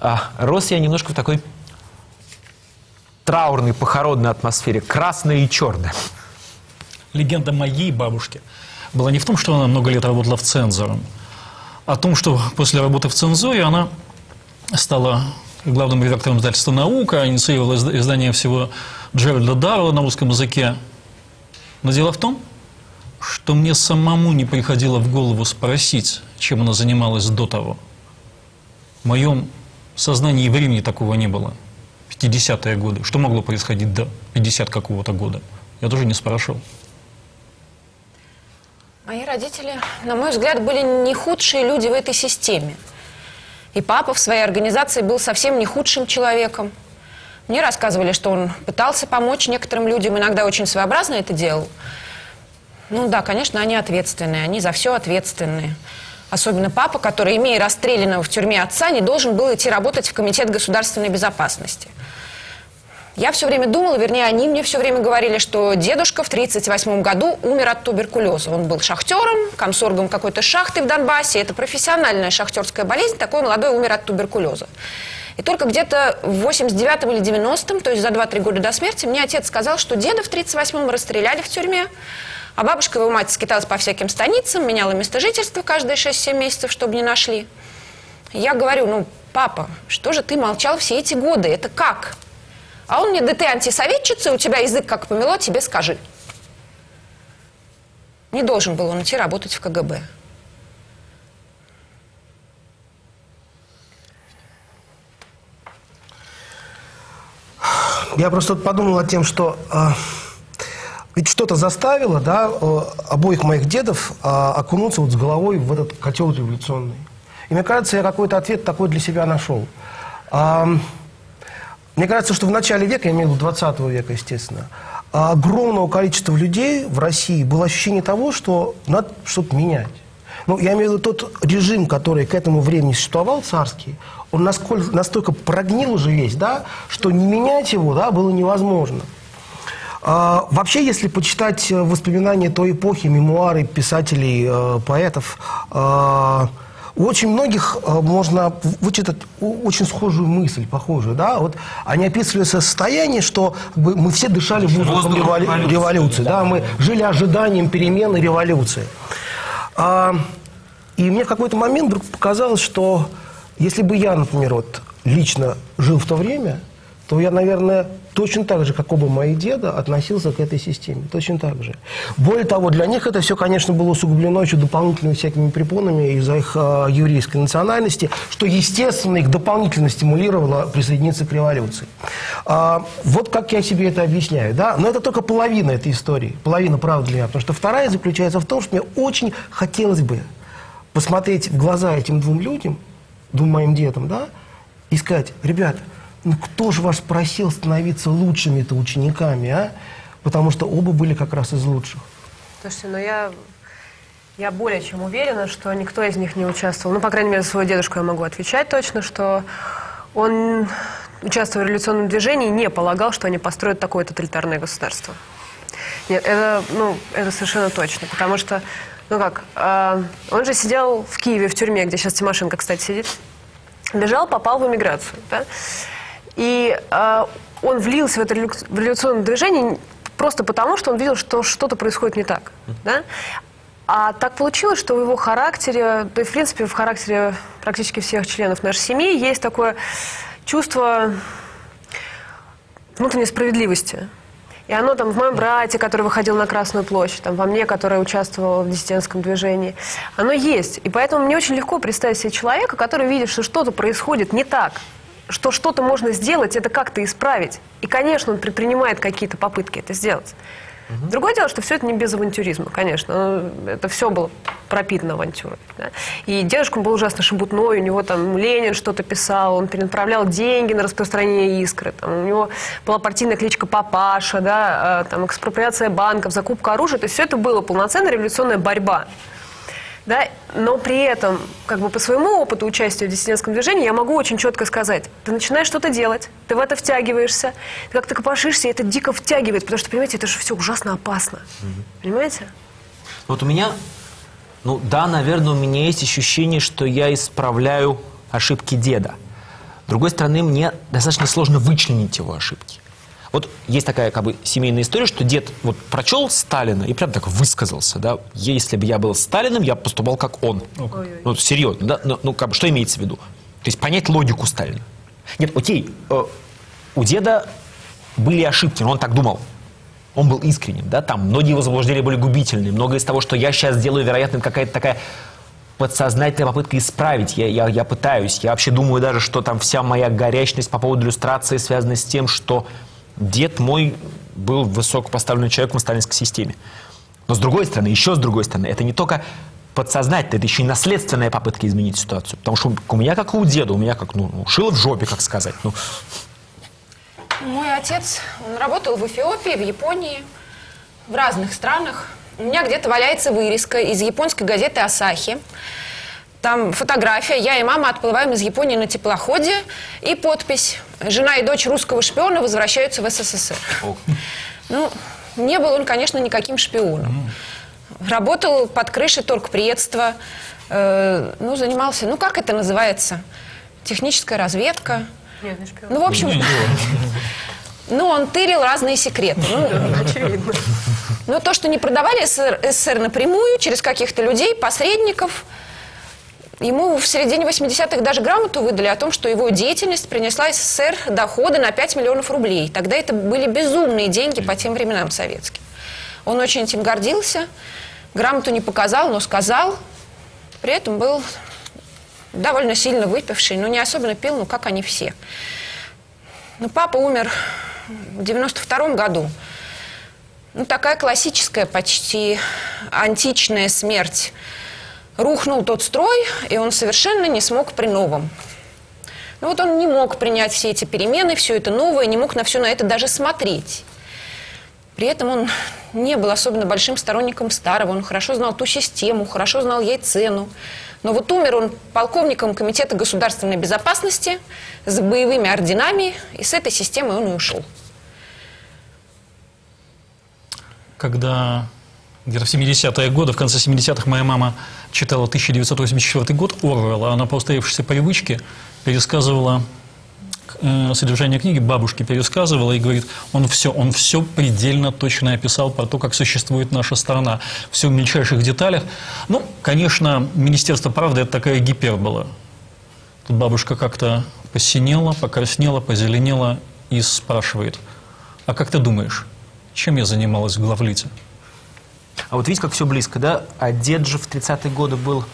[0.00, 1.42] э, рос я немножко в такой
[3.24, 5.94] траурной, похоронной атмосфере, красная и черная.
[7.14, 8.40] Легенда моей бабушки–
[8.94, 11.00] была не в том, что она много лет работала в цензором,
[11.86, 13.88] а о том, что после работы в цензуре она
[14.74, 15.22] стала
[15.64, 18.70] главным редактором издательства «Наука», инициировала издание всего
[19.14, 20.76] Джеральда Даррелла на русском языке.
[21.82, 22.38] Но дело в том,
[23.20, 27.76] что мне самому не приходило в голову спросить, чем она занималась до того.
[29.02, 29.48] В моем
[29.96, 31.54] сознании и времени такого не было.
[32.10, 33.04] 50-е годы.
[33.04, 35.40] Что могло происходить до 50 какого-то года?
[35.80, 36.60] Я тоже не спрашивал.
[39.06, 42.74] Мои родители, на мой взгляд, были не худшие люди в этой системе.
[43.74, 46.72] И папа в своей организации был совсем не худшим человеком.
[47.46, 51.68] Мне рассказывали, что он пытался помочь некоторым людям, иногда очень своеобразно это делал.
[52.88, 55.74] Ну да, конечно, они ответственные, они за все ответственные.
[56.30, 60.48] Особенно папа, который, имея расстрелянного в тюрьме отца, не должен был идти работать в Комитет
[60.48, 61.88] государственной безопасности–
[63.16, 67.38] я все время думала, вернее, они мне все время говорили, что дедушка в 1938 году
[67.42, 68.50] умер от туберкулеза.
[68.50, 71.40] Он был шахтером, комсоргом какой-то шахты в Донбассе.
[71.40, 73.16] Это профессиональная шахтерская болезнь.
[73.16, 74.66] Такой молодой умер от туберкулеза.
[75.36, 79.22] И только где-то в 89-м или 90-м, то есть за 2-3 года до смерти, мне
[79.22, 81.86] отец сказал, что деда в 38-м расстреляли в тюрьме,
[82.56, 86.94] а бабушка его мать скиталась по всяким станицам, меняла место жительства каждые 6-7 месяцев, чтобы
[86.94, 87.46] не нашли.
[88.32, 91.48] Я говорю, ну, папа, что же ты молчал все эти годы?
[91.48, 92.16] Это как?
[92.86, 95.98] А он мне, да ты антисоветчица, у тебя язык как помело, тебе скажи.
[98.32, 100.02] Не должен был он идти работать в КГБ.
[108.16, 109.88] Я просто подумал о тем, что э,
[111.16, 115.96] ведь что-то заставило да, э, обоих моих дедов э, окунуться вот с головой в этот
[115.98, 116.96] котел революционный.
[117.48, 119.66] И мне кажется, я какой-то ответ такой для себя нашел.
[120.32, 120.76] Э,
[121.96, 124.68] мне кажется, что в начале века, я имею в виду 20 века, естественно,
[125.12, 129.88] огромного количества людей в России было ощущение того, что надо что-то менять.
[130.46, 133.94] Ну, я имею в виду тот режим, который к этому времени существовал, царский,
[134.32, 139.00] он насколько, настолько прогнил уже весь, да, что не менять его да, было невозможно.
[140.02, 145.38] А, вообще, если почитать воспоминания той эпохи, мемуары писателей, э, поэтов,
[145.70, 146.46] э,
[146.96, 151.16] у очень многих э, можно вычитать очень схожую мысль, похожую.
[151.16, 151.38] Да?
[151.38, 155.68] Вот они описывали состояние, что мы все дышали воздухом револю...
[155.68, 156.22] революции.
[156.22, 156.44] Да?
[156.44, 158.86] Мы жили ожиданием перемены революции.
[159.76, 160.14] А,
[160.96, 163.08] И мне в какой-то момент вдруг показалось, что
[163.58, 166.60] если бы я, например, вот лично жил в то время,
[167.08, 171.04] то я, наверное, точно так же, как оба мои деда, относился к этой системе.
[171.12, 171.74] Точно так же.
[172.16, 176.52] Более того, для них это все, конечно, было усугублено еще дополнительными всякими препонами из-за их
[176.54, 181.86] э, еврейской национальности, что, естественно, их дополнительно стимулировало присоединиться к революции.
[182.46, 184.54] А, вот как я себе это объясняю.
[184.54, 184.76] Да?
[184.78, 186.36] Но это только половина этой истории.
[186.42, 187.26] Половина правды для меня.
[187.26, 190.20] Потому что вторая заключается в том, что мне очень хотелось бы
[190.94, 192.78] посмотреть в глаза этим двум людям,
[193.32, 194.28] двум моим детям, да,
[194.90, 195.80] и сказать, ребята,
[196.24, 199.72] ну кто же вас просил становиться лучшими-то учениками, а?
[200.22, 202.00] Потому что оба были как раз из лучших.
[202.62, 203.30] Слушайте, ну я,
[204.38, 206.94] я более чем уверена, что никто из них не участвовал.
[206.94, 209.44] Ну, по крайней мере, за своего дедушку я могу отвечать точно, что
[210.14, 210.66] он,
[211.22, 215.14] участвуя в революционном движении, не полагал, что они построят такое тоталитарное государство.
[216.08, 218.62] Нет, это, ну, это совершенно точно, потому что,
[219.10, 223.06] ну как, э, он же сидел в Киеве, в тюрьме, где сейчас Тимошенко, кстати, сидит,
[223.92, 225.44] бежал, попал в эмиграцию, да?
[226.36, 227.24] И э,
[227.62, 229.78] он влился в это революционное движение
[230.16, 232.52] просто потому, что он видел, что что-то происходит не так.
[232.84, 233.02] Да?
[233.86, 238.26] А так получилось, что в его характере, да и в принципе в характере практически всех
[238.26, 239.76] членов нашей семьи есть такое
[240.46, 241.12] чувство
[242.96, 244.08] внутренней справедливости.
[244.66, 248.00] И оно там в моем брате, который выходил на Красную площадь, там, во мне, которая
[248.00, 249.76] участвовала в диссидентском движении,
[250.16, 250.80] оно есть.
[250.84, 254.80] И поэтому мне очень легко представить себе человека, который видит, что что-то происходит не так,
[255.28, 257.60] что что-то можно сделать, это как-то исправить.
[257.80, 260.34] И, конечно, он предпринимает какие-то попытки это сделать.
[261.10, 263.50] Другое дело, что все это не без авантюризма, конечно.
[263.64, 264.30] Ну, Это все было
[264.68, 265.56] пропитано авантюрой.
[265.78, 265.90] да.
[266.26, 270.82] И дедушка был ужасно шебутной, у него там Ленин что-то писал, он перенаправлял деньги на
[270.82, 271.92] распространение искры.
[271.92, 272.50] Там, у него
[272.84, 276.98] была партийная кличка Папаша, да, а, там, экспроприация банков, закупка оружия.
[276.98, 279.06] То есть все это было полноценная революционная борьба.
[280.06, 280.28] Да?
[280.54, 284.36] Но при этом, как бы по своему опыту участия в диссидентском движении, я могу очень
[284.36, 287.54] четко сказать, ты начинаешь что-то делать, ты в это втягиваешься,
[287.88, 291.40] ты как-то копошишься, и это дико втягивает, потому что, понимаете, это же все ужасно опасно.
[292.02, 292.48] Понимаете?
[293.28, 293.72] Вот у меня,
[294.62, 297.98] ну да, наверное, у меня есть ощущение, что я исправляю
[298.30, 299.14] ошибки деда.
[299.86, 302.80] С другой стороны, мне достаточно сложно вычленить его ошибки.
[303.34, 307.26] Вот есть такая как бы семейная история, что дед вот прочел Сталина и прям так
[307.26, 310.62] высказался, да, если бы я был Сталиным, я бы поступал как он.
[311.24, 313.16] Ну, серьезно, да, ну, ну, как бы, что имеется в виду?
[313.16, 314.78] То есть понять логику Сталина.
[315.40, 316.24] Нет, окей, э,
[316.94, 317.48] у деда
[318.16, 319.40] были ошибки, но он так думал.
[320.14, 323.50] Он был искренним, да, там многие его заблуждения были губительны, многое из того, что я
[323.50, 324.96] сейчас делаю, вероятно, какая-то такая
[325.76, 327.36] подсознательная попытка исправить.
[327.36, 328.38] Я, я, я пытаюсь.
[328.44, 332.28] Я вообще думаю даже, что там вся моя горячность по поводу иллюстрации связана с тем,
[332.28, 332.64] что
[333.16, 333.94] дед мой
[334.34, 336.56] был высокопоставленным человеком в сталинской системе.
[337.28, 339.24] Но с другой стороны, еще с другой стороны, это не только
[339.74, 342.38] подсознательно, это еще и наследственная попытка изменить ситуацию.
[342.38, 345.20] Потому что у меня, как у деда, у меня как, ну, шило в жопе, как
[345.20, 345.54] сказать.
[345.64, 345.72] Ну,
[347.42, 350.22] Мой отец, он работал в Эфиопии, в Японии,
[351.08, 352.08] в разных странах.
[352.38, 355.38] У меня где-то валяется вырезка из японской газеты «Асахи».
[356.40, 359.54] Там фотография, я и мама отплываем из Японии на теплоходе,
[360.02, 363.56] и подпись «Жена и дочь русского шпиона возвращаются в СССР».
[364.68, 364.90] Ну,
[365.36, 367.30] не был он, конечно, никаким шпионом.
[368.08, 370.14] Работал под крышей торгпредства,
[370.70, 373.22] э, ну, занимался, ну, как это называется,
[373.84, 375.06] техническая разведка.
[375.42, 375.92] Нет, не шпион.
[375.92, 376.30] Ну, в общем,
[377.88, 379.42] ну, он тырил разные секреты.
[379.48, 379.68] Ну,
[380.02, 380.52] Очевидно.
[381.26, 385.44] но то, что не продавали СССР напрямую, через каких-то людей, посредников,
[386.60, 391.58] ему в середине 80-х даже грамоту выдали о том, что его деятельность принесла СССР доходы
[391.58, 392.70] на 5 миллионов рублей.
[392.70, 395.62] Тогда это были безумные деньги по тем временам советским.
[396.24, 397.48] Он очень этим гордился,
[398.14, 399.78] грамоту не показал, но сказал.
[400.62, 401.22] При этом был
[402.32, 405.14] довольно сильно выпивший, но не особенно пил, ну как они все.
[406.58, 407.30] Ну, папа умер
[407.88, 409.28] в 92 году.
[410.54, 412.38] Ну, такая классическая, почти
[412.92, 414.32] античная смерть.
[415.16, 418.28] Рухнул тот строй, и он совершенно не смог при новом.
[419.40, 422.44] Ну вот он не мог принять все эти перемены, все это новое, не мог на
[422.44, 423.84] все на это даже смотреть.
[424.96, 425.48] При этом он
[425.92, 430.48] не был особенно большим сторонником старого, он хорошо знал ту систему, хорошо знал ей цену.
[431.02, 434.40] Но вот умер он полковником Комитета государственной безопасности
[434.86, 437.62] с боевыми орденами, и с этой системой он и ушел.
[440.96, 441.66] Когда
[442.26, 444.54] где-то в 70-е годы, в конце 70-х, моя мама
[444.92, 448.40] читала 1984 год Орвелла, она по устоявшейся привычке
[448.84, 449.62] пересказывала
[450.62, 455.84] э, содержание книги бабушке пересказывала и говорит, он все, он все предельно точно описал про
[455.86, 458.84] то, как существует наша страна, все в мельчайших деталях.
[459.28, 462.26] Ну, конечно, Министерство правды– это такая гипербола.
[463.26, 466.58] Тут бабушка как-то посинела, покраснела, позеленела
[466.88, 467.78] и спрашивает,
[468.46, 469.26] а как ты думаешь,
[469.74, 471.08] чем я занималась в главлите?
[472.30, 473.44] А вот видите, как все близко, да?
[473.58, 475.24] А дед же в 30-е годы был,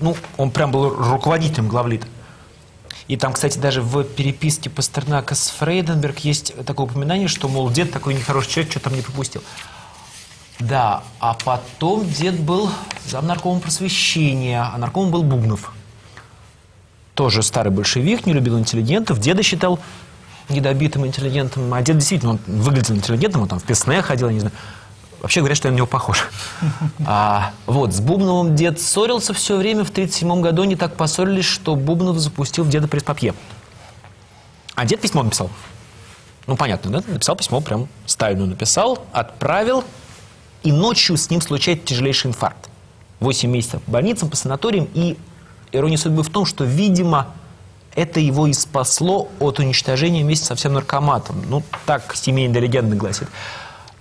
[0.00, 2.06] ну, он прям был руководителем главлита.
[3.08, 7.90] И там, кстати, даже в переписке Пастернака с Фрейденберг есть такое упоминание, что, мол, дед
[7.90, 9.42] такой нехороший человек, что там не пропустил.
[10.60, 12.70] Да, а потом дед был
[13.06, 15.72] зам наркомом просвещения, а наркомом был Бубнов.
[17.14, 19.20] Тоже старый большевик, не любил интеллигентов.
[19.20, 19.78] Деда считал
[20.48, 21.72] недобитым интеллигентом.
[21.72, 24.54] А дед действительно, он выглядел интеллигентом, он там в песне ходил, я не знаю.
[25.20, 26.28] Вообще говорят, что я на него похож.
[27.06, 29.84] А, вот, с Бубновым дед ссорился все время.
[29.84, 33.34] В 1937 году они так поссорились, что Бубнов запустил в деда пресс-папье.
[34.74, 35.50] А дед письмо написал.
[36.46, 37.02] Ну, понятно, да?
[37.06, 39.84] Написал письмо, прям Сталину написал, отправил,
[40.62, 42.68] и ночью с ним случается тяжелейший инфаркт.
[43.20, 45.18] Восемь месяцев по больницам, по санаториям, и
[45.72, 47.34] ирония судьбы в том, что, видимо,
[47.94, 51.42] это его и спасло от уничтожения вместе со всем наркоматом.
[51.48, 53.28] Ну, так семейная легенда гласит.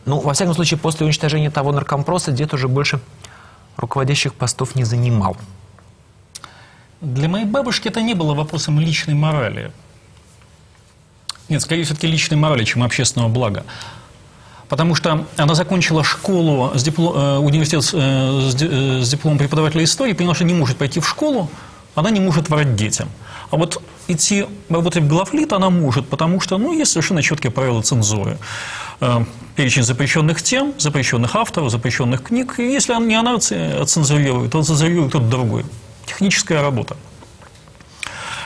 [0.07, 3.01] Ну, во всяком случае, после уничтожения того наркомпроса дед уже больше
[3.75, 5.35] руководящих постов не занимал.
[7.01, 9.71] Для моей бабушки это не было вопросом личной морали.
[11.49, 13.65] Нет, скорее все-таки личной морали, чем общественного блага.
[14.69, 20.13] Потому что она закончила школу, с диплом, э, университет э, э, с дипломом преподавателя истории,
[20.13, 21.49] поняла, что не может пойти в школу,
[21.95, 23.09] она не может врать детям.
[23.49, 27.81] А вот идти работать в главлит она может, потому что ну, есть совершенно четкие правила
[27.81, 28.37] цензуры.
[28.99, 29.23] Э,
[29.55, 32.59] перечень запрещенных тем, запрещенных авторов, запрещенных книг.
[32.59, 35.65] И если не она цензурирует, то цензурирует кто-то другой.
[36.05, 36.97] Техническая работа.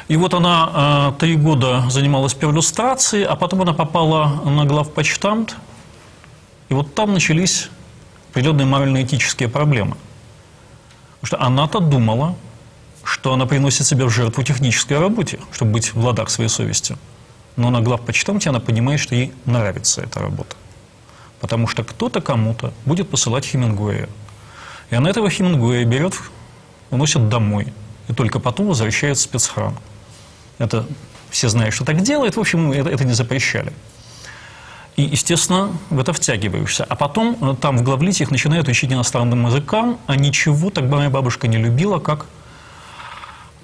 [0.08, 5.56] И вот она э, три года занималась перлюстрацией, а потом она попала на главпочтамт,
[6.70, 7.70] и вот там начались
[8.30, 9.96] определенные морально-этические проблемы.
[11.22, 12.36] Потому что она-то думала,
[13.12, 16.98] что она приносит себя в жертву технической работе, чтобы быть в ладах своей совести.
[17.58, 20.56] Но на главпочтамте она понимает, что ей нравится эта работа.
[21.42, 24.08] Потому что кто-то кому-то будет посылать Хемингуэя.
[24.92, 26.16] И она этого Хемингуэя берет,
[26.90, 27.74] уносит домой.
[28.08, 29.76] И только потом возвращает в спецхран.
[30.58, 30.86] Это
[31.32, 32.38] все знают, что так делает.
[32.38, 33.74] В общем, это, это не запрещали.
[34.96, 36.86] И, естественно, в это втягиваешься.
[36.86, 41.10] А потом э, там в главлите их начинают учить иностранным языкам, а ничего так моя
[41.10, 42.26] бабушка не любила, как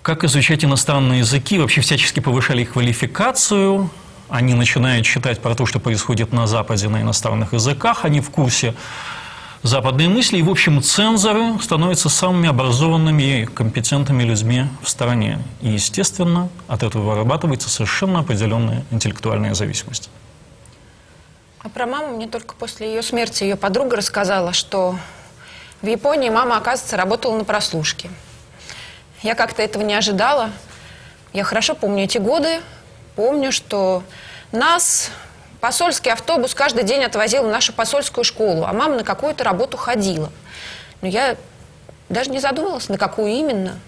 [0.07, 3.89] как изучать иностранные языки, вообще всячески повышали их квалификацию,
[4.29, 8.73] они начинают читать про то, что происходит на Западе на иностранных языках, они в курсе
[9.63, 15.39] западной мысли, и, в общем, цензоры становятся самыми образованными и компетентными людьми в стране.
[15.59, 20.09] И, естественно, от этого вырабатывается совершенно определенная интеллектуальная зависимость.
[21.59, 24.97] А про маму мне только после ее смерти ее подруга рассказала, что
[25.81, 28.09] в Японии мама, оказывается, работала на прослушке.
[29.23, 30.51] Я как-то этого не ожидала.
[31.33, 32.59] Я хорошо помню эти годы.
[33.15, 34.03] Помню, что
[34.51, 35.09] нас
[35.59, 40.31] посольский автобус каждый день отвозил в нашу посольскую школу, а мама на какую-то работу ходила.
[41.01, 41.35] Но я
[42.09, 43.79] даже не задумывалась, на какую именно.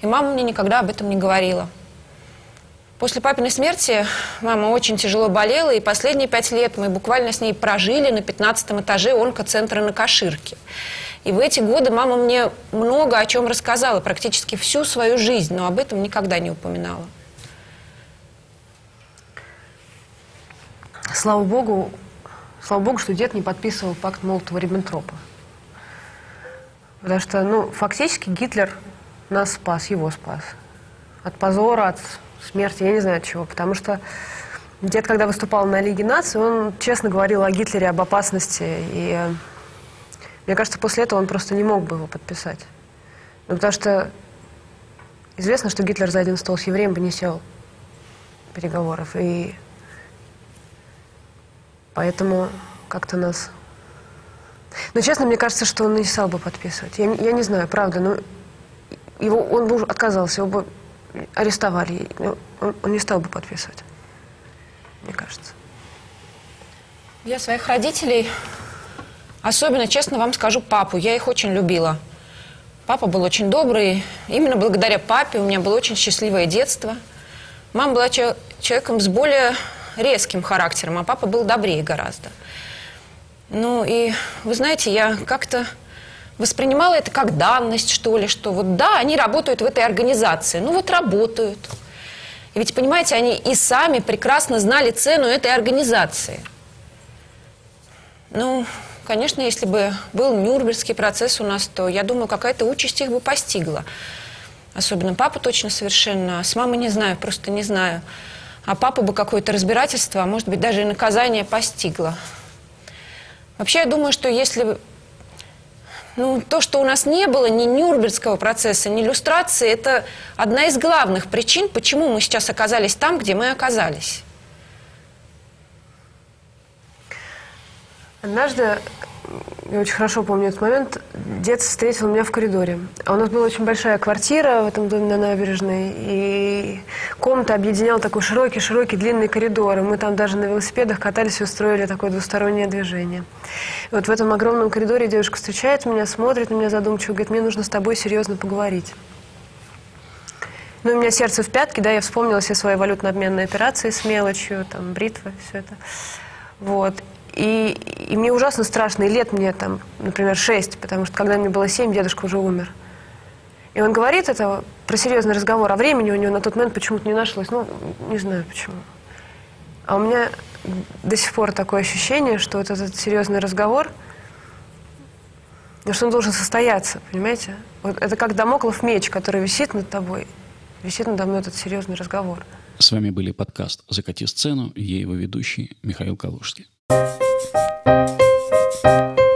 [0.00, 1.68] И мама мне никогда об этом не говорила.
[2.98, 4.06] После папиной смерти
[4.40, 8.72] мама очень тяжело болела, и последние пять лет мы буквально с ней прожили на 15
[8.72, 10.56] этаже онкоцентра на Каширке.
[11.24, 15.66] И в эти годы мама мне много о чем рассказала, практически всю свою жизнь, но
[15.66, 17.04] об этом никогда не упоминала.
[21.14, 21.90] Слава Богу,
[22.62, 25.14] слава Богу, что дед не подписывал пакт Молотова-Риббентропа.
[27.00, 28.74] Потому что, ну, фактически Гитлер
[29.30, 30.42] нас спас, его спас.
[31.22, 31.98] От позора, от
[32.42, 33.44] смерти, я не знаю от чего.
[33.44, 34.00] Потому что
[34.82, 38.64] дед, когда выступал на Лиге наций, он честно говорил о Гитлере, об опасности.
[38.92, 39.18] И
[40.48, 42.60] мне кажется, после этого он просто не мог бы его подписать.
[43.48, 44.10] Ну, потому что
[45.36, 47.42] известно, что Гитлер за один стол с евреем бы не сел
[48.54, 49.14] переговоров.
[49.14, 49.54] И
[51.92, 52.48] поэтому
[52.88, 53.50] как-то нас...
[54.94, 56.96] Но честно, мне кажется, что он не стал бы подписывать.
[56.96, 58.16] Я, я не знаю, правда, но
[59.20, 60.66] его, он бы отказался, его бы
[61.34, 62.08] арестовали.
[62.18, 63.84] Он, он не стал бы подписывать,
[65.02, 65.52] мне кажется.
[67.26, 68.30] Я своих родителей
[69.42, 70.96] Особенно, честно вам скажу, папу.
[70.96, 71.98] Я их очень любила.
[72.86, 74.02] Папа был очень добрый.
[74.28, 76.96] Именно благодаря папе у меня было очень счастливое детство.
[77.72, 79.54] Мама была человеком с более
[79.96, 82.30] резким характером, а папа был добрее гораздо.
[83.50, 84.12] Ну и,
[84.44, 85.66] вы знаете, я как-то
[86.38, 90.60] воспринимала это как данность, что ли, что вот да, они работают в этой организации.
[90.60, 91.58] Ну вот работают.
[92.54, 96.40] И ведь, понимаете, они и сами прекрасно знали цену этой организации.
[98.30, 98.66] Ну,
[99.08, 103.20] конечно, если бы был Нюрнбергский процесс у нас, то, я думаю, какая-то участь их бы
[103.20, 103.84] постигла.
[104.74, 106.44] Особенно папа точно совершенно.
[106.44, 108.02] С мамой не знаю, просто не знаю.
[108.66, 112.16] А папу бы какое-то разбирательство, а может быть, даже и наказание постигло.
[113.56, 114.76] Вообще, я думаю, что если
[116.16, 120.04] ну, то, что у нас не было ни Нюрнбергского процесса, ни иллюстрации, это
[120.36, 124.22] одна из главных причин, почему мы сейчас оказались там, где мы оказались.
[128.20, 128.78] Однажды,
[129.70, 132.80] я очень хорошо помню этот момент, дед встретил меня в коридоре.
[133.04, 136.80] А у нас была очень большая квартира в этом доме на набережной, и
[137.20, 139.78] комната объединяла такой широкий-широкий длинный коридор.
[139.78, 143.22] И мы там даже на велосипедах катались и устроили такое двустороннее движение.
[143.92, 147.40] И вот в этом огромном коридоре девушка встречает меня, смотрит на меня задумчиво, говорит, мне
[147.40, 148.94] нужно с тобой серьезно поговорить.
[150.82, 154.66] Ну, у меня сердце в пятке, да, я вспомнила все свои валютно-обменные операции с мелочью,
[154.68, 155.76] там, бритвы, все это.
[156.58, 156.94] Вот.
[157.38, 157.78] И,
[158.10, 161.68] и мне ужасно страшно, и лет мне там, например, шесть, потому что когда мне было
[161.68, 162.72] семь, дедушка уже умер.
[163.74, 167.06] И он говорит это про серьезный разговор, а времени у него на тот момент почему-то
[167.06, 167.52] не нашлось.
[167.52, 167.64] Ну,
[168.10, 168.74] не знаю почему.
[169.86, 170.30] А у меня
[171.04, 173.92] до сих пор такое ощущение, что вот этот серьезный разговор,
[175.92, 177.54] что он должен состояться, понимаете?
[177.84, 180.26] Вот это как домоклов меч, который висит над тобой.
[180.82, 182.44] Висит надо мной этот серьезный разговор.
[182.80, 186.66] С вами были подкаст «Закати сцену» и его ведущий Михаил Калужский.
[186.90, 187.20] Thank
[189.18, 189.27] you.